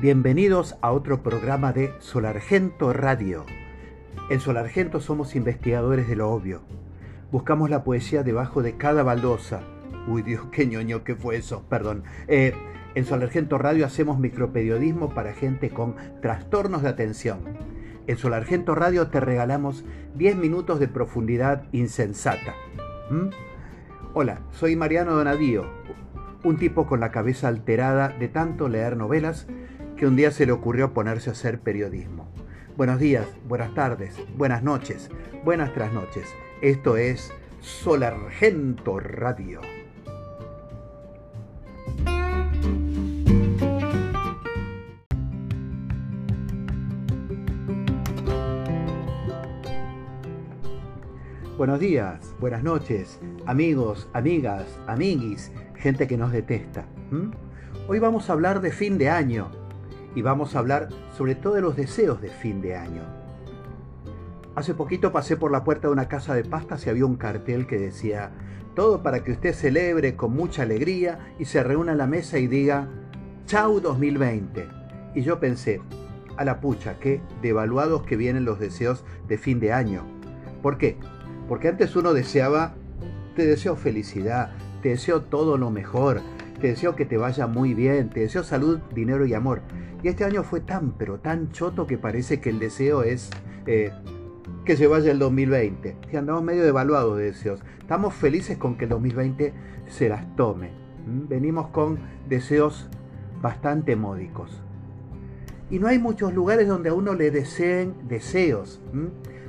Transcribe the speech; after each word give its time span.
Bienvenidos 0.00 0.76
a 0.80 0.92
otro 0.92 1.22
programa 1.22 1.74
de 1.74 1.92
Solargento 1.98 2.94
Radio. 2.94 3.44
En 4.30 4.40
Solargento 4.40 4.98
somos 4.98 5.36
investigadores 5.36 6.08
de 6.08 6.16
lo 6.16 6.30
obvio. 6.30 6.62
Buscamos 7.30 7.68
la 7.68 7.84
poesía 7.84 8.22
debajo 8.22 8.62
de 8.62 8.78
cada 8.78 9.02
baldosa. 9.02 9.60
Uy, 10.08 10.22
Dios, 10.22 10.46
qué 10.52 10.66
ñoño 10.66 11.04
que 11.04 11.16
fue 11.16 11.36
eso, 11.36 11.64
perdón. 11.68 12.04
Eh, 12.28 12.54
en 12.94 13.04
Solargento 13.04 13.58
Radio 13.58 13.84
hacemos 13.84 14.18
microperiodismo 14.18 15.10
para 15.10 15.34
gente 15.34 15.68
con 15.68 15.96
trastornos 16.22 16.80
de 16.80 16.88
atención. 16.88 17.40
En 18.06 18.16
Solargento 18.16 18.74
Radio 18.74 19.08
te 19.08 19.20
regalamos 19.20 19.84
10 20.14 20.34
minutos 20.36 20.80
de 20.80 20.88
profundidad 20.88 21.64
insensata. 21.72 22.54
¿Mm? 23.10 23.28
Hola, 24.14 24.40
soy 24.50 24.76
Mariano 24.76 25.14
Donadío, 25.14 25.66
un 26.42 26.56
tipo 26.56 26.86
con 26.86 27.00
la 27.00 27.10
cabeza 27.10 27.48
alterada 27.48 28.08
de 28.08 28.28
tanto 28.28 28.70
leer 28.70 28.96
novelas 28.96 29.46
que 30.00 30.06
un 30.06 30.16
día 30.16 30.30
se 30.30 30.46
le 30.46 30.52
ocurrió 30.52 30.94
ponerse 30.94 31.28
a 31.28 31.34
hacer 31.34 31.60
periodismo. 31.60 32.26
Buenos 32.74 32.98
días, 32.98 33.26
buenas 33.46 33.74
tardes, 33.74 34.16
buenas 34.34 34.62
noches, 34.62 35.10
buenas 35.44 35.74
trasnoches. 35.74 36.26
Esto 36.62 36.96
es 36.96 37.30
Solargento 37.60 38.98
Radio. 38.98 39.60
Buenos 51.58 51.78
días, 51.78 52.34
buenas 52.40 52.62
noches, 52.62 53.20
amigos, 53.44 54.08
amigas, 54.14 54.64
amiguis, 54.86 55.52
gente 55.74 56.08
que 56.08 56.16
nos 56.16 56.32
detesta. 56.32 56.86
Hoy 57.86 57.98
vamos 57.98 58.30
a 58.30 58.32
hablar 58.32 58.62
de 58.62 58.72
fin 58.72 58.96
de 58.96 59.10
año, 59.10 59.59
y 60.14 60.22
vamos 60.22 60.54
a 60.54 60.58
hablar 60.58 60.88
sobre 61.16 61.34
todo 61.34 61.54
de 61.54 61.60
los 61.60 61.76
deseos 61.76 62.20
de 62.20 62.28
fin 62.28 62.60
de 62.60 62.76
año. 62.76 63.02
Hace 64.54 64.74
poquito 64.74 65.12
pasé 65.12 65.36
por 65.36 65.52
la 65.52 65.64
puerta 65.64 65.88
de 65.88 65.92
una 65.92 66.08
casa 66.08 66.34
de 66.34 66.44
pastas 66.44 66.86
y 66.86 66.90
había 66.90 67.06
un 67.06 67.16
cartel 67.16 67.66
que 67.66 67.78
decía, 67.78 68.30
todo 68.74 69.02
para 69.02 69.22
que 69.22 69.32
usted 69.32 69.54
celebre 69.54 70.16
con 70.16 70.32
mucha 70.32 70.62
alegría 70.62 71.34
y 71.38 71.44
se 71.44 71.62
reúna 71.62 71.92
en 71.92 71.98
la 71.98 72.06
mesa 72.06 72.38
y 72.38 72.46
diga, 72.46 72.88
chau 73.46 73.80
2020. 73.80 74.68
Y 75.14 75.22
yo 75.22 75.40
pensé, 75.40 75.80
a 76.36 76.44
la 76.44 76.60
pucha, 76.60 76.98
qué 76.98 77.20
devaluados 77.42 78.02
que 78.02 78.16
vienen 78.16 78.44
los 78.44 78.58
deseos 78.58 79.04
de 79.28 79.38
fin 79.38 79.60
de 79.60 79.72
año. 79.72 80.02
¿Por 80.62 80.78
qué? 80.78 80.96
Porque 81.48 81.68
antes 81.68 81.96
uno 81.96 82.12
deseaba, 82.12 82.74
te 83.36 83.46
deseo 83.46 83.76
felicidad, 83.76 84.52
te 84.82 84.90
deseo 84.90 85.22
todo 85.22 85.58
lo 85.58 85.70
mejor, 85.70 86.22
te 86.60 86.68
deseo 86.68 86.94
que 86.94 87.06
te 87.06 87.16
vaya 87.16 87.46
muy 87.46 87.74
bien, 87.74 88.10
te 88.10 88.20
deseo 88.20 88.44
salud, 88.44 88.78
dinero 88.94 89.26
y 89.26 89.34
amor. 89.34 89.62
Y 90.02 90.08
este 90.08 90.24
año 90.24 90.42
fue 90.42 90.60
tan, 90.60 90.92
pero 90.92 91.18
tan 91.18 91.50
choto 91.52 91.86
que 91.86 91.98
parece 91.98 92.40
que 92.40 92.50
el 92.50 92.58
deseo 92.58 93.02
es 93.02 93.30
eh, 93.66 93.92
que 94.64 94.76
se 94.76 94.86
vaya 94.86 95.10
el 95.10 95.18
2020. 95.18 95.96
Y 96.12 96.16
andamos 96.16 96.42
medio 96.42 96.62
devaluados 96.62 97.18
de 97.18 97.24
deseos. 97.24 97.62
Estamos 97.80 98.14
felices 98.14 98.58
con 98.58 98.76
que 98.76 98.84
el 98.84 98.90
2020 98.90 99.52
se 99.88 100.08
las 100.08 100.36
tome. 100.36 100.70
Venimos 101.06 101.68
con 101.68 101.98
deseos 102.28 102.88
bastante 103.40 103.96
módicos. 103.96 104.62
Y 105.70 105.78
no 105.78 105.88
hay 105.88 105.98
muchos 105.98 106.34
lugares 106.34 106.68
donde 106.68 106.90
a 106.90 106.94
uno 106.94 107.14
le 107.14 107.30
deseen 107.30 107.94
deseos. 108.06 108.82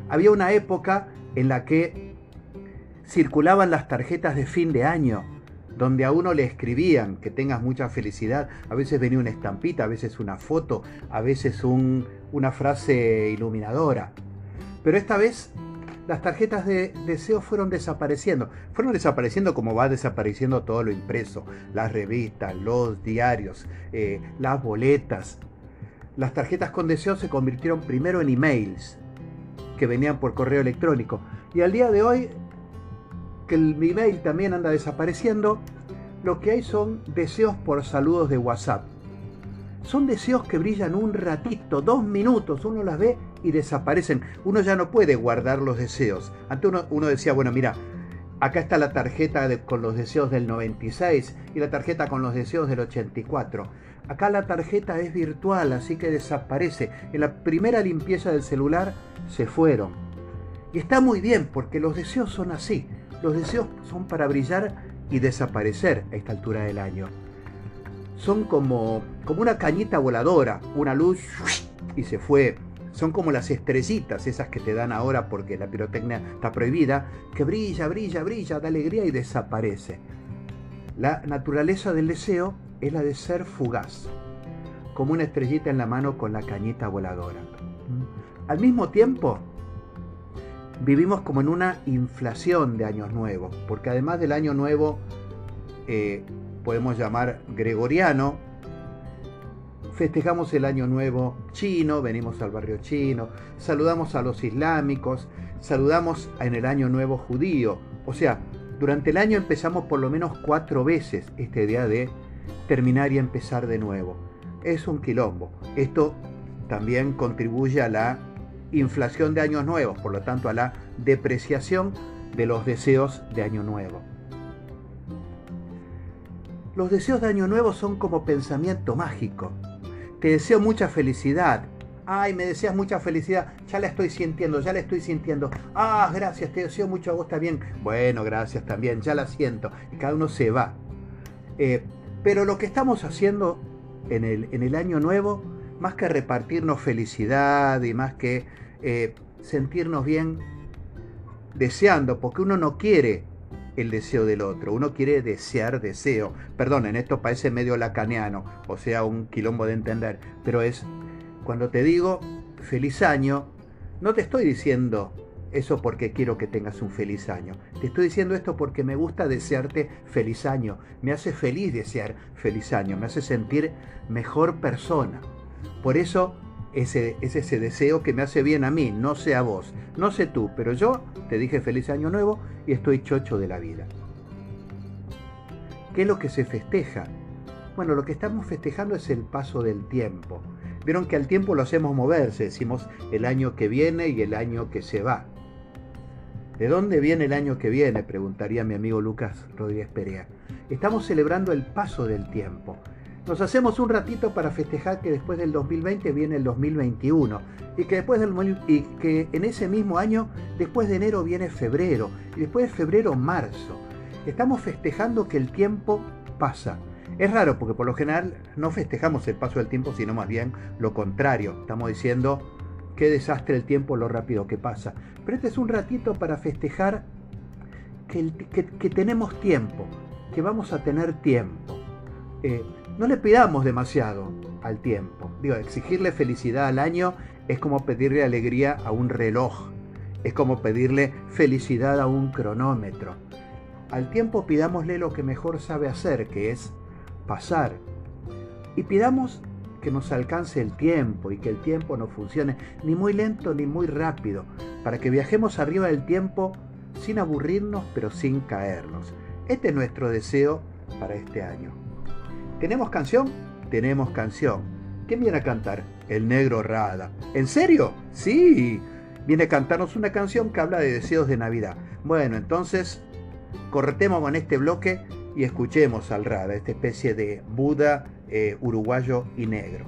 Había 0.09 0.31
una 0.31 0.51
época 0.53 1.07
en 1.35 1.47
la 1.49 1.65
que 1.65 2.15
circulaban 3.05 3.71
las 3.71 3.87
tarjetas 3.87 4.35
de 4.35 4.45
fin 4.45 4.71
de 4.71 4.85
año 4.85 5.23
donde 5.81 6.05
a 6.05 6.11
uno 6.11 6.35
le 6.35 6.43
escribían 6.43 7.17
que 7.17 7.31
tengas 7.31 7.63
mucha 7.63 7.89
felicidad, 7.89 8.49
a 8.69 8.75
veces 8.75 8.99
venía 8.99 9.17
una 9.17 9.31
estampita, 9.31 9.85
a 9.85 9.87
veces 9.87 10.19
una 10.19 10.37
foto, 10.37 10.83
a 11.09 11.21
veces 11.21 11.63
una 11.63 12.51
frase 12.51 13.31
iluminadora. 13.31 14.13
Pero 14.83 14.95
esta 14.95 15.17
vez 15.17 15.51
las 16.07 16.21
tarjetas 16.21 16.67
de 16.67 16.93
deseo 17.07 17.41
fueron 17.41 17.71
desapareciendo. 17.71 18.51
Fueron 18.73 18.93
desapareciendo 18.93 19.55
como 19.55 19.73
va 19.73 19.89
desapareciendo 19.89 20.61
todo 20.61 20.83
lo 20.83 20.91
impreso, 20.91 21.47
las 21.73 21.91
revistas, 21.91 22.53
los 22.53 23.01
diarios, 23.01 23.65
eh, 23.91 24.21
las 24.37 24.61
boletas. 24.61 25.39
Las 26.15 26.35
tarjetas 26.35 26.69
con 26.69 26.87
deseo 26.87 27.15
se 27.15 27.27
convirtieron 27.27 27.81
primero 27.81 28.21
en 28.21 28.29
emails 28.29 28.99
que 29.79 29.87
venían 29.87 30.19
por 30.19 30.35
correo 30.35 30.61
electrónico. 30.61 31.21
Y 31.55 31.61
al 31.61 31.71
día 31.71 31.89
de 31.89 32.03
hoy 32.03 32.29
que 33.51 33.55
el 33.55 33.75
email 33.83 34.21
también 34.21 34.53
anda 34.53 34.69
desapareciendo, 34.69 35.59
lo 36.23 36.39
que 36.39 36.51
hay 36.51 36.63
son 36.63 37.01
deseos 37.13 37.53
por 37.65 37.83
saludos 37.83 38.29
de 38.29 38.37
WhatsApp. 38.37 38.85
Son 39.83 40.07
deseos 40.07 40.47
que 40.47 40.57
brillan 40.57 40.95
un 40.95 41.13
ratito, 41.13 41.81
dos 41.81 42.01
minutos, 42.01 42.63
uno 42.63 42.81
las 42.81 42.97
ve 42.97 43.17
y 43.43 43.51
desaparecen. 43.51 44.21
Uno 44.45 44.61
ya 44.61 44.77
no 44.77 44.89
puede 44.89 45.15
guardar 45.15 45.61
los 45.61 45.77
deseos. 45.77 46.31
Antes 46.47 46.71
uno, 46.89 47.07
decía, 47.07 47.33
bueno, 47.33 47.51
mira, 47.51 47.75
acá 48.39 48.61
está 48.61 48.77
la 48.77 48.93
tarjeta 48.93 49.49
con 49.65 49.81
los 49.81 49.97
deseos 49.97 50.31
del 50.31 50.47
96 50.47 51.35
y 51.53 51.59
la 51.59 51.69
tarjeta 51.69 52.07
con 52.07 52.21
los 52.21 52.33
deseos 52.33 52.69
del 52.69 52.79
84. 52.79 53.67
Acá 54.07 54.29
la 54.29 54.47
tarjeta 54.47 54.97
es 55.01 55.13
virtual, 55.13 55.73
así 55.73 55.97
que 55.97 56.09
desaparece. 56.09 56.89
En 57.11 57.19
la 57.19 57.43
primera 57.43 57.81
limpieza 57.81 58.31
del 58.31 58.43
celular 58.43 58.93
se 59.27 59.45
fueron. 59.45 59.91
Y 60.71 60.79
está 60.79 61.01
muy 61.01 61.19
bien 61.19 61.49
porque 61.51 61.81
los 61.81 61.97
deseos 61.97 62.31
son 62.31 62.53
así. 62.53 62.87
Los 63.21 63.35
deseos 63.35 63.67
son 63.83 64.05
para 64.05 64.27
brillar 64.27 64.75
y 65.09 65.19
desaparecer 65.19 66.05
a 66.11 66.15
esta 66.15 66.31
altura 66.31 66.63
del 66.63 66.79
año. 66.79 67.07
Son 68.15 68.45
como, 68.45 69.01
como 69.25 69.41
una 69.41 69.57
cañita 69.57 69.99
voladora, 69.99 70.61
una 70.75 70.95
luz 70.95 71.19
y 71.95 72.03
se 72.03 72.19
fue. 72.19 72.57
Son 72.91 73.11
como 73.11 73.31
las 73.31 73.49
estrellitas, 73.51 74.27
esas 74.27 74.49
que 74.49 74.59
te 74.59 74.73
dan 74.73 74.91
ahora 74.91 75.29
porque 75.29 75.57
la 75.57 75.67
pirotecnia 75.67 76.21
está 76.33 76.51
prohibida, 76.51 77.07
que 77.35 77.43
brilla, 77.43 77.87
brilla, 77.87 78.23
brilla, 78.23 78.59
da 78.59 78.67
alegría 78.67 79.05
y 79.05 79.11
desaparece. 79.11 79.99
La 80.97 81.21
naturaleza 81.25 81.93
del 81.93 82.07
deseo 82.07 82.53
es 82.81 82.91
la 82.91 83.01
de 83.01 83.15
ser 83.15 83.45
fugaz, 83.45 84.09
como 84.93 85.13
una 85.13 85.23
estrellita 85.23 85.69
en 85.69 85.77
la 85.77 85.85
mano 85.85 86.17
con 86.17 86.33
la 86.33 86.41
cañita 86.41 86.89
voladora. 86.89 87.39
Al 88.47 88.59
mismo 88.59 88.89
tiempo, 88.89 89.39
vivimos 90.83 91.21
como 91.21 91.41
en 91.41 91.47
una 91.47 91.77
inflación 91.85 92.77
de 92.77 92.85
años 92.85 93.11
nuevos, 93.13 93.55
porque 93.67 93.89
además 93.89 94.19
del 94.19 94.31
año 94.31 94.53
nuevo, 94.53 94.99
eh, 95.87 96.23
podemos 96.63 96.97
llamar 96.97 97.41
gregoriano, 97.55 98.35
festejamos 99.93 100.53
el 100.53 100.65
año 100.65 100.87
nuevo 100.87 101.37
chino, 101.51 102.01
venimos 102.01 102.41
al 102.41 102.51
barrio 102.51 102.77
chino, 102.77 103.29
saludamos 103.57 104.15
a 104.15 104.21
los 104.21 104.43
islámicos, 104.43 105.27
saludamos 105.59 106.29
en 106.39 106.55
el 106.55 106.65
año 106.65 106.89
nuevo 106.89 107.17
judío, 107.17 107.77
o 108.05 108.13
sea, 108.13 108.39
durante 108.79 109.11
el 109.11 109.17
año 109.17 109.37
empezamos 109.37 109.85
por 109.85 109.99
lo 109.99 110.09
menos 110.09 110.35
cuatro 110.39 110.83
veces 110.83 111.31
esta 111.37 111.61
idea 111.61 111.87
de 111.87 112.09
terminar 112.67 113.11
y 113.11 113.19
empezar 113.19 113.67
de 113.67 113.77
nuevo. 113.77 114.17
Es 114.63 114.87
un 114.87 115.01
quilombo. 115.01 115.51
Esto 115.75 116.15
también 116.67 117.13
contribuye 117.13 117.81
a 117.81 117.89
la 117.89 118.30
inflación 118.71 119.33
de 119.33 119.41
años 119.41 119.65
nuevos, 119.65 119.99
por 119.99 120.11
lo 120.11 120.21
tanto 120.21 120.49
a 120.49 120.53
la 120.53 120.73
depreciación 120.97 121.93
de 122.35 122.45
los 122.45 122.65
deseos 122.65 123.21
de 123.33 123.43
año 123.43 123.63
nuevo. 123.63 124.01
Los 126.75 126.89
deseos 126.89 127.19
de 127.19 127.27
año 127.27 127.47
nuevo 127.47 127.73
son 127.73 127.97
como 127.97 128.23
pensamiento 128.23 128.95
mágico. 128.95 129.51
Te 130.21 130.29
deseo 130.29 130.59
mucha 130.59 130.87
felicidad. 130.87 131.65
Ay, 132.05 132.33
me 132.33 132.45
deseas 132.45 132.75
mucha 132.75 132.99
felicidad. 132.99 133.53
Ya 133.67 133.79
la 133.79 133.87
estoy 133.87 134.09
sintiendo, 134.09 134.61
ya 134.61 134.71
la 134.71 134.79
estoy 134.79 135.01
sintiendo. 135.01 135.51
Ah, 135.75 136.09
gracias, 136.13 136.51
te 136.53 136.63
deseo 136.63 136.87
mucho 136.87 137.11
a 137.11 137.13
vos 137.13 137.27
también. 137.27 137.59
Bueno, 137.83 138.23
gracias 138.23 138.65
también, 138.65 139.01
ya 139.01 139.15
la 139.15 139.27
siento. 139.27 139.69
Y 139.91 139.97
cada 139.97 140.15
uno 140.15 140.29
se 140.29 140.49
va. 140.49 140.73
Eh, 141.57 141.83
pero 142.23 142.45
lo 142.45 142.57
que 142.57 142.67
estamos 142.67 143.03
haciendo 143.03 143.59
en 144.09 144.23
el, 144.23 144.47
en 144.51 144.63
el 144.63 144.75
año 144.75 144.99
nuevo, 144.99 145.43
más 145.81 145.95
que 145.95 146.07
repartirnos 146.07 146.79
felicidad 146.79 147.81
y 147.81 147.93
más 147.93 148.13
que 148.13 148.45
eh, 148.83 149.15
sentirnos 149.41 150.05
bien 150.05 150.39
deseando, 151.55 152.19
porque 152.19 152.43
uno 152.43 152.55
no 152.55 152.77
quiere 152.77 153.23
el 153.75 153.89
deseo 153.89 154.25
del 154.25 154.41
otro, 154.41 154.73
uno 154.73 154.93
quiere 154.93 155.23
desear 155.23 155.81
deseo. 155.81 156.33
Perdón, 156.55 156.85
en 156.85 156.95
esto 156.95 157.21
parece 157.21 157.49
medio 157.49 157.77
lacaniano, 157.77 158.45
o 158.67 158.77
sea, 158.77 159.03
un 159.03 159.25
quilombo 159.25 159.65
de 159.65 159.73
entender, 159.73 160.19
pero 160.45 160.61
es 160.61 160.85
cuando 161.43 161.69
te 161.69 161.81
digo 161.81 162.19
feliz 162.61 163.01
año, 163.01 163.47
no 164.01 164.13
te 164.13 164.21
estoy 164.21 164.45
diciendo 164.45 165.11
eso 165.51 165.81
porque 165.81 166.13
quiero 166.13 166.37
que 166.37 166.47
tengas 166.47 166.81
un 166.83 166.91
feliz 166.91 167.27
año. 167.27 167.55
Te 167.81 167.87
estoy 167.87 168.05
diciendo 168.05 168.35
esto 168.35 168.55
porque 168.55 168.83
me 168.83 168.95
gusta 168.95 169.27
desearte 169.27 169.89
feliz 170.05 170.45
año. 170.45 170.77
Me 171.01 171.11
hace 171.11 171.33
feliz 171.33 171.73
desear 171.73 172.15
feliz 172.35 172.71
año. 172.71 172.97
Me 172.97 173.07
hace 173.07 173.21
sentir 173.21 173.71
mejor 174.07 174.61
persona. 174.61 175.19
Por 175.83 175.97
eso 175.97 176.35
ese, 176.73 177.17
es 177.21 177.35
ese 177.35 177.59
deseo 177.59 178.03
que 178.03 178.13
me 178.13 178.21
hace 178.21 178.43
bien 178.43 178.63
a 178.63 178.71
mí, 178.71 178.91
no 178.91 179.15
sé 179.15 179.35
a 179.35 179.41
vos, 179.41 179.73
no 179.97 180.11
sé 180.11 180.27
tú, 180.27 180.51
pero 180.55 180.73
yo 180.73 181.03
te 181.29 181.37
dije 181.37 181.61
feliz 181.61 181.89
año 181.89 182.09
nuevo 182.09 182.39
y 182.67 182.73
estoy 182.73 183.01
chocho 183.01 183.37
de 183.37 183.47
la 183.47 183.59
vida. 183.59 183.87
¿Qué 185.93 186.03
es 186.03 186.07
lo 186.07 186.19
que 186.19 186.29
se 186.29 186.45
festeja 186.45 187.03
Bueno, 187.75 187.95
lo 187.95 188.03
que 188.03 188.13
estamos 188.13 188.45
festejando 188.45 188.95
es 188.95 189.09
el 189.09 189.19
paso 189.19 189.61
del 189.61 189.87
tiempo. 189.87 190.41
Vieron 190.85 191.05
que 191.05 191.15
al 191.15 191.27
tiempo 191.27 191.55
lo 191.55 191.61
hacemos 191.61 191.95
moverse, 191.95 192.45
decimos 192.45 192.87
el 193.11 193.25
año 193.25 193.55
que 193.55 193.67
viene 193.67 194.07
y 194.07 194.21
el 194.21 194.33
año 194.33 194.69
que 194.69 194.81
se 194.81 195.01
va. 195.01 195.25
¿De 196.57 196.67
dónde 196.67 196.99
viene 196.99 197.25
el 197.25 197.33
año 197.33 197.57
que 197.57 197.69
viene? 197.69 198.03
Preguntaría 198.03 198.63
mi 198.63 198.75
amigo 198.75 199.01
Lucas 199.01 199.47
Rodríguez 199.57 199.87
Perea. 199.87 200.27
Estamos 200.69 201.05
celebrando 201.05 201.51
el 201.51 201.65
paso 201.65 202.05
del 202.05 202.29
tiempo. 202.29 202.77
Nos 203.27 203.39
hacemos 203.41 203.79
un 203.79 203.89
ratito 203.89 204.33
para 204.33 204.51
festejar 204.51 205.01
que 205.01 205.11
después 205.11 205.37
del 205.37 205.51
2020 205.51 206.11
viene 206.11 206.37
el 206.37 206.43
2021 206.43 207.39
y 207.77 207.85
que 207.85 207.95
después 207.95 208.19
del 208.19 208.57
y 208.67 208.81
que 208.99 209.29
en 209.31 209.45
ese 209.45 209.67
mismo 209.67 209.97
año, 209.97 210.29
después 210.57 210.89
de 210.89 210.95
enero 210.95 211.23
viene 211.23 211.49
febrero 211.49 212.09
y 212.35 212.41
después 212.41 212.69
de 212.69 212.75
febrero 212.75 213.13
marzo. 213.15 213.79
Estamos 214.25 214.61
festejando 214.61 215.27
que 215.27 215.37
el 215.37 215.51
tiempo 215.51 216.01
pasa 216.39 216.77
es 217.21 217.31
raro 217.31 217.59
porque 217.59 217.73
por 217.73 217.85
lo 217.85 217.93
general 217.93 218.33
no 218.55 218.71
festejamos 218.71 219.27
el 219.27 219.35
paso 219.35 219.59
del 219.59 219.67
tiempo, 219.67 219.93
sino 219.93 220.13
más 220.13 220.27
bien 220.27 220.53
lo 220.79 220.93
contrario. 220.93 221.55
Estamos 221.61 221.89
diciendo 221.89 222.57
qué 222.95 223.09
desastre 223.09 223.55
el 223.55 223.63
tiempo, 223.63 223.95
lo 223.95 224.07
rápido 224.07 224.47
que 224.47 224.57
pasa. 224.57 224.93
Pero 225.25 225.35
este 225.35 225.47
es 225.47 225.57
un 225.57 225.67
ratito 225.67 226.15
para 226.15 226.37
festejar 226.37 227.03
que, 228.07 228.89
tenemos 228.89 229.39
tiempo, 229.39 229.85
que 230.33 230.41
vamos 230.41 230.73
a 230.73 230.83
tener 230.83 231.13
tiempo. 231.21 231.77
Eh, 232.43 232.63
no 233.01 233.07
le 233.07 233.17
pidamos 233.17 233.65
demasiado 233.65 234.31
al 234.61 234.77
tiempo. 234.77 235.31
Digo, 235.41 235.55
exigirle 235.55 236.11
felicidad 236.11 236.67
al 236.67 236.77
año 236.77 237.15
es 237.47 237.57
como 237.57 237.83
pedirle 237.83 238.23
alegría 238.23 238.77
a 238.85 238.91
un 238.91 239.09
reloj. 239.09 239.71
Es 240.23 240.35
como 240.35 240.61
pedirle 240.61 241.11
felicidad 241.29 241.99
a 241.99 242.05
un 242.05 242.31
cronómetro. 242.31 243.15
Al 243.89 244.11
tiempo 244.11 244.45
pidámosle 244.45 244.99
lo 244.99 245.11
que 245.11 245.23
mejor 245.23 245.59
sabe 245.59 245.87
hacer, 245.87 246.27
que 246.27 246.51
es 246.51 246.73
pasar. 247.25 247.73
Y 248.75 248.83
pidamos 248.83 249.41
que 249.81 249.89
nos 249.89 250.11
alcance 250.11 250.61
el 250.61 250.77
tiempo 250.77 251.31
y 251.31 251.39
que 251.39 251.49
el 251.49 251.59
tiempo 251.59 251.97
no 251.97 252.05
funcione 252.05 252.55
ni 252.83 252.93
muy 252.93 253.13
lento 253.13 253.55
ni 253.55 253.65
muy 253.65 253.87
rápido, 253.87 254.45
para 254.83 254.99
que 254.99 255.09
viajemos 255.09 255.57
arriba 255.57 255.87
del 255.87 256.05
tiempo 256.05 256.51
sin 256.99 257.17
aburrirnos 257.17 257.83
pero 257.95 258.11
sin 258.11 258.41
caernos. 258.41 259.11
Este 259.47 259.69
es 259.69 259.73
nuestro 259.73 260.07
deseo 260.11 260.61
para 260.99 261.15
este 261.15 261.41
año. 261.41 261.90
¿Tenemos 262.61 262.91
canción? 262.91 263.27
Tenemos 263.71 264.11
canción. 264.11 264.61
¿Quién 265.07 265.19
viene 265.21 265.39
a 265.39 265.43
cantar? 265.43 265.83
El 266.07 266.27
negro 266.27 266.61
Rada. 266.61 267.09
¿En 267.33 267.47
serio? 267.47 267.91
Sí. 268.13 268.79
Viene 269.25 269.45
a 269.45 269.49
cantarnos 269.49 269.95
una 269.95 270.11
canción 270.11 270.53
que 270.53 270.61
habla 270.61 270.77
de 270.77 270.91
deseos 270.91 271.27
de 271.27 271.37
Navidad. 271.37 271.75
Bueno, 272.03 272.37
entonces, 272.37 273.01
corretemos 273.71 274.21
con 274.21 274.35
este 274.35 274.57
bloque 274.57 275.01
y 275.35 275.43
escuchemos 275.43 276.11
al 276.11 276.23
Rada, 276.23 276.53
esta 276.53 276.69
especie 276.69 277.15
de 277.15 277.41
Buda 277.49 278.05
eh, 278.29 278.57
uruguayo 278.61 279.25
y 279.35 279.47
negro. 279.47 279.85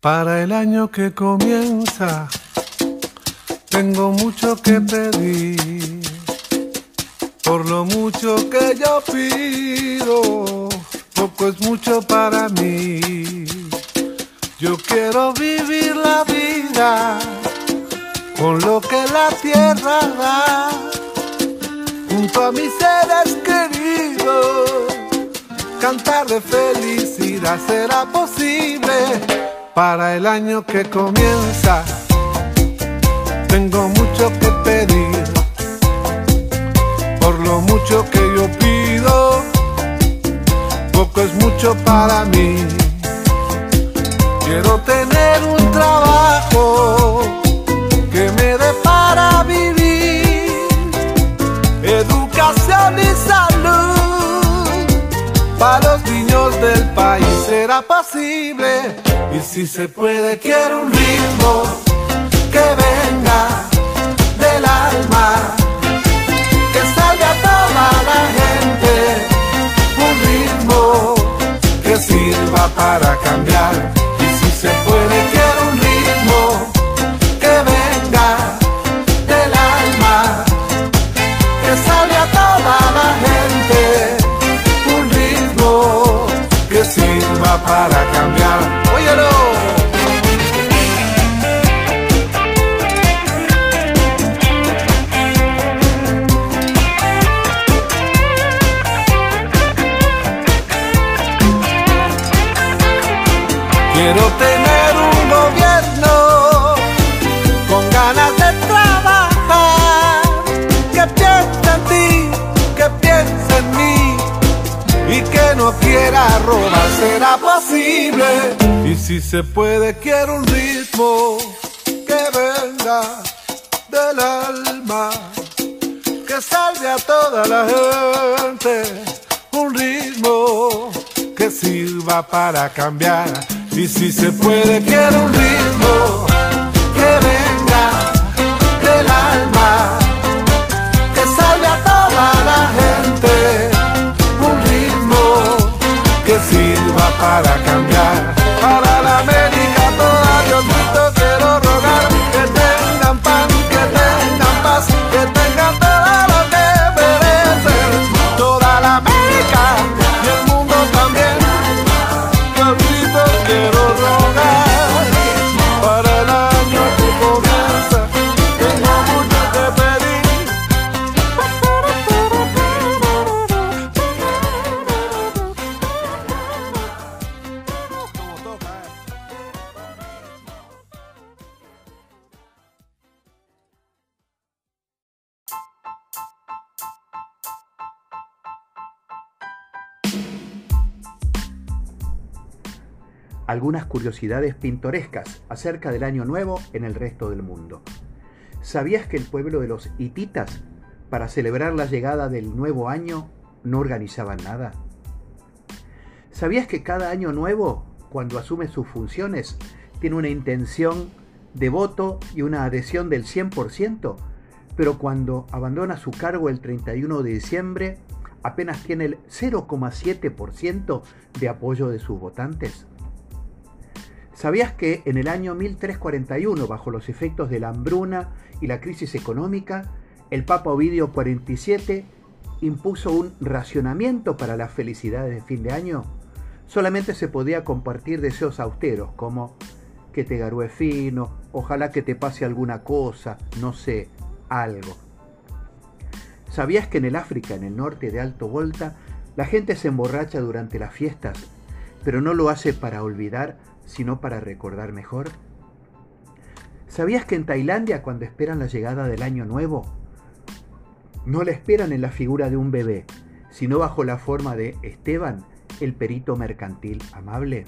Para 0.00 0.42
el 0.42 0.52
año 0.52 0.90
que 0.90 1.12
comienza, 1.12 2.28
tengo 3.74 4.12
mucho 4.12 4.54
que 4.54 4.80
pedir. 4.80 6.00
Por 7.42 7.68
lo 7.68 7.84
mucho 7.84 8.36
que 8.48 8.78
yo 8.78 9.02
pido, 9.12 10.68
poco 11.12 11.48
es 11.48 11.60
mucho 11.60 12.00
para 12.00 12.48
mí. 12.50 13.44
Yo 14.60 14.76
quiero 14.76 15.32
vivir 15.32 15.96
la 15.96 16.22
vida 16.22 17.18
con 18.38 18.60
lo 18.60 18.80
que 18.80 19.04
la 19.12 19.28
tierra 19.42 19.98
da, 20.20 20.70
junto 22.08 22.44
a 22.44 22.52
mis 22.52 22.72
seres 22.78 23.36
queridos. 23.44 24.94
Cantar 25.80 26.28
de 26.28 26.40
felicidad 26.40 27.58
será 27.66 28.06
posible 28.06 28.94
para 29.74 30.14
el 30.14 30.26
año 30.26 30.64
que 30.64 30.84
comienza. 30.84 32.03
Mucho 37.84 38.10
que 38.10 38.18
yo 38.34 38.48
pido, 38.58 39.42
poco 40.92 41.20
es 41.20 41.34
mucho 41.34 41.76
para 41.84 42.24
mí. 42.24 42.56
Quiero 44.46 44.80
tener 44.80 45.42
un 45.44 45.70
trabajo 45.70 47.20
que 48.10 48.30
me 48.38 48.56
dé 48.56 48.72
para 48.82 49.42
vivir, 49.42 50.66
educación 51.82 52.98
y 52.98 53.28
salud. 53.28 54.86
Para 55.58 55.80
los 55.80 56.04
niños 56.10 56.58
del 56.62 56.88
país 56.94 57.26
será 57.46 57.82
posible 57.82 58.96
y 59.36 59.40
si 59.40 59.66
se 59.66 59.88
puede 59.88 60.38
quiero 60.38 60.80
un 60.82 60.90
ritmo 60.90 61.93
para 87.66 88.12
cambiar. 88.12 88.43
Robar. 116.10 116.90
Será 116.98 117.36
posible 117.36 118.24
y 118.84 118.94
si 118.94 119.20
se 119.20 119.42
puede 119.42 119.96
quiero 119.98 120.36
un 120.36 120.46
ritmo 120.46 121.38
que 121.84 122.22
venga 122.38 123.22
del 123.88 124.20
alma, 124.20 125.10
que 126.26 126.40
salve 126.40 126.88
a 126.88 126.96
toda 126.96 127.46
la 127.46 127.66
gente, 128.38 129.04
un 129.52 129.74
ritmo 129.74 130.90
que 131.36 131.50
sirva 131.50 132.26
para 132.26 132.68
cambiar 132.70 133.28
y 133.72 133.88
si 133.88 134.12
se 134.12 134.30
puede, 134.32 134.82
quiero 134.82 135.24
un 135.24 135.32
ritmo 135.32 136.33
algunas 193.46 193.84
curiosidades 193.84 194.54
pintorescas 194.54 195.42
acerca 195.48 195.92
del 195.92 196.04
Año 196.04 196.24
Nuevo 196.24 196.60
en 196.72 196.84
el 196.84 196.94
resto 196.94 197.30
del 197.30 197.42
mundo. 197.42 197.82
¿Sabías 198.62 199.06
que 199.06 199.16
el 199.16 199.24
pueblo 199.24 199.60
de 199.60 199.68
los 199.68 199.90
hititas, 199.98 200.62
para 201.10 201.28
celebrar 201.28 201.74
la 201.74 201.84
llegada 201.84 202.28
del 202.28 202.56
nuevo 202.56 202.88
año, 202.88 203.28
no 203.62 203.78
organizaban 203.78 204.38
nada? 204.42 204.72
¿Sabías 206.30 206.66
que 206.66 206.82
cada 206.82 207.10
año 207.10 207.32
nuevo, 207.32 207.84
cuando 208.10 208.38
asume 208.38 208.68
sus 208.68 208.86
funciones, 208.86 209.58
tiene 210.00 210.16
una 210.16 210.28
intención 210.28 211.10
de 211.52 211.68
voto 211.68 212.18
y 212.34 212.42
una 212.42 212.64
adhesión 212.64 213.10
del 213.10 213.24
100%, 213.24 214.16
pero 214.76 214.98
cuando 214.98 215.46
abandona 215.52 215.96
su 215.96 216.10
cargo 216.10 216.48
el 216.48 216.60
31 216.60 217.22
de 217.22 217.30
diciembre, 217.30 217.98
apenas 218.42 218.82
tiene 218.82 219.04
el 219.04 219.18
0,7% 219.28 221.02
de 221.38 221.48
apoyo 221.48 221.88
de 221.88 221.98
sus 221.98 222.18
votantes? 222.18 222.86
¿Sabías 224.34 224.72
que 224.72 225.02
en 225.04 225.16
el 225.16 225.28
año 225.28 225.54
1341, 225.54 226.66
bajo 226.66 226.90
los 226.90 227.08
efectos 227.08 227.50
de 227.50 227.60
la 227.60 227.68
hambruna 227.68 228.30
y 228.60 228.66
la 228.66 228.80
crisis 228.80 229.14
económica, 229.14 229.92
el 230.30 230.44
Papa 230.44 230.70
Ovidio 230.70 231.12
47 231.12 232.04
impuso 232.60 233.12
un 233.12 233.32
racionamiento 233.40 234.36
para 234.36 234.56
las 234.56 234.72
felicidades 234.72 235.34
de 235.34 235.40
fin 235.40 235.62
de 235.62 235.72
año? 235.72 236.04
Solamente 236.66 237.14
se 237.14 237.28
podía 237.28 237.64
compartir 237.64 238.20
deseos 238.20 238.58
austeros 238.58 239.10
como 239.14 239.56
que 240.12 240.24
te 240.24 240.38
garúe 240.38 240.68
fino, 240.68 241.38
ojalá 241.52 241.90
que 241.90 242.02
te 242.02 242.16
pase 242.16 242.44
alguna 242.44 242.82
cosa, 242.82 243.38
no 243.60 243.72
sé, 243.72 244.08
algo. 244.48 244.96
¿Sabías 246.50 246.88
que 246.88 246.98
en 246.98 247.04
el 247.04 247.16
África, 247.16 247.54
en 247.54 247.64
el 247.64 247.76
norte 247.76 248.10
de 248.10 248.20
Alto 248.20 248.48
Volta, 248.48 248.96
la 249.36 249.44
gente 249.44 249.76
se 249.76 249.88
emborracha 249.88 250.40
durante 250.40 250.78
las 250.78 250.92
fiestas, 250.92 251.38
pero 252.04 252.20
no 252.20 252.34
lo 252.34 252.48
hace 252.48 252.72
para 252.72 253.02
olvidar, 253.02 253.58
sino 253.86 254.20
para 254.20 254.40
recordar 254.40 254.92
mejor? 254.92 255.28
¿Sabías 256.88 257.24
que 257.24 257.34
en 257.34 257.46
Tailandia, 257.46 258.02
cuando 258.02 258.24
esperan 258.24 258.60
la 258.60 258.66
llegada 258.66 259.08
del 259.08 259.22
año 259.22 259.44
nuevo, 259.44 259.84
no 261.26 261.42
la 261.42 261.50
esperan 261.50 261.92
en 261.92 262.00
la 262.00 262.10
figura 262.10 262.50
de 262.50 262.56
un 262.56 262.70
bebé, 262.70 263.04
sino 263.50 263.78
bajo 263.78 264.04
la 264.04 264.18
forma 264.18 264.56
de 264.56 264.76
Esteban, 264.82 265.44
el 265.80 265.94
perito 265.94 266.36
mercantil 266.36 267.02
amable? 267.12 267.64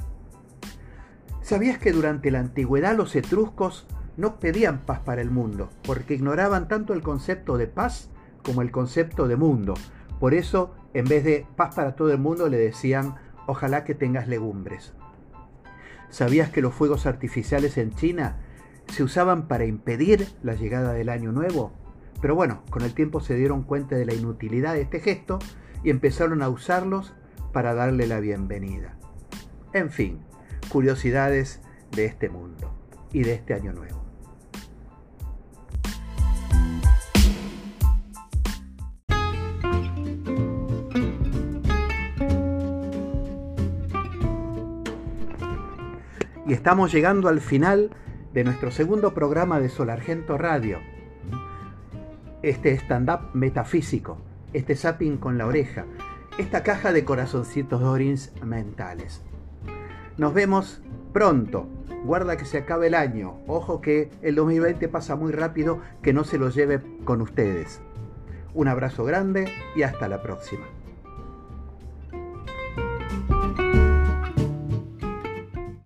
¿Sabías 1.42 1.78
que 1.78 1.92
durante 1.92 2.30
la 2.30 2.40
antigüedad 2.40 2.96
los 2.96 3.14
etruscos 3.16 3.86
no 4.16 4.38
pedían 4.40 4.80
paz 4.80 5.00
para 5.00 5.22
el 5.22 5.30
mundo, 5.30 5.70
porque 5.84 6.14
ignoraban 6.14 6.68
tanto 6.68 6.92
el 6.92 7.02
concepto 7.02 7.56
de 7.56 7.66
paz 7.66 8.10
como 8.42 8.62
el 8.62 8.70
concepto 8.70 9.28
de 9.28 9.36
mundo? 9.36 9.74
Por 10.18 10.34
eso, 10.34 10.74
en 10.94 11.04
vez 11.04 11.24
de 11.24 11.46
paz 11.56 11.74
para 11.74 11.94
todo 11.94 12.10
el 12.10 12.18
mundo, 12.18 12.48
le 12.48 12.58
decían, 12.58 13.16
ojalá 13.46 13.84
que 13.84 13.94
tengas 13.94 14.28
legumbres. 14.28 14.92
¿Sabías 16.10 16.50
que 16.50 16.62
los 16.62 16.74
fuegos 16.74 17.06
artificiales 17.06 17.78
en 17.78 17.94
China 17.94 18.38
se 18.88 19.02
usaban 19.02 19.48
para 19.48 19.66
impedir 19.66 20.28
la 20.42 20.54
llegada 20.54 20.92
del 20.92 21.08
año 21.08 21.32
nuevo? 21.32 21.72
Pero 22.20 22.34
bueno, 22.34 22.62
con 22.70 22.82
el 22.82 22.94
tiempo 22.94 23.20
se 23.20 23.34
dieron 23.34 23.62
cuenta 23.62 23.96
de 23.96 24.06
la 24.06 24.14
inutilidad 24.14 24.74
de 24.74 24.82
este 24.82 25.00
gesto 25.00 25.38
y 25.84 25.90
empezaron 25.90 26.42
a 26.42 26.48
usarlos 26.48 27.14
para 27.52 27.74
darle 27.74 28.06
la 28.06 28.20
bienvenida. 28.20 28.96
En 29.72 29.90
fin, 29.90 30.20
curiosidades 30.68 31.60
de 31.92 32.06
este 32.06 32.28
mundo 32.28 32.72
y 33.12 33.22
de 33.22 33.34
este 33.34 33.54
año 33.54 33.72
nuevo. 33.72 34.05
Y 46.46 46.52
estamos 46.52 46.92
llegando 46.92 47.28
al 47.28 47.40
final 47.40 47.90
de 48.32 48.44
nuestro 48.44 48.70
segundo 48.70 49.14
programa 49.14 49.58
de 49.58 49.68
Solargento 49.68 50.38
Radio. 50.38 50.78
Este 52.42 52.72
stand-up 52.74 53.30
metafísico, 53.34 54.18
este 54.52 54.76
zapping 54.76 55.16
con 55.16 55.38
la 55.38 55.46
oreja, 55.46 55.86
esta 56.38 56.62
caja 56.62 56.92
de 56.92 57.04
corazoncitos 57.04 57.80
dorins 57.80 58.32
mentales. 58.44 59.22
Nos 60.18 60.34
vemos 60.34 60.82
pronto. 61.12 61.66
Guarda 62.04 62.36
que 62.36 62.44
se 62.44 62.58
acabe 62.58 62.86
el 62.86 62.94
año. 62.94 63.38
Ojo 63.48 63.80
que 63.80 64.10
el 64.22 64.36
2020 64.36 64.86
pasa 64.88 65.16
muy 65.16 65.32
rápido, 65.32 65.80
que 66.00 66.12
no 66.12 66.22
se 66.22 66.38
lo 66.38 66.50
lleve 66.50 66.80
con 67.04 67.22
ustedes. 67.22 67.80
Un 68.54 68.68
abrazo 68.68 69.04
grande 69.04 69.48
y 69.74 69.82
hasta 69.82 70.06
la 70.06 70.22
próxima. 70.22 70.75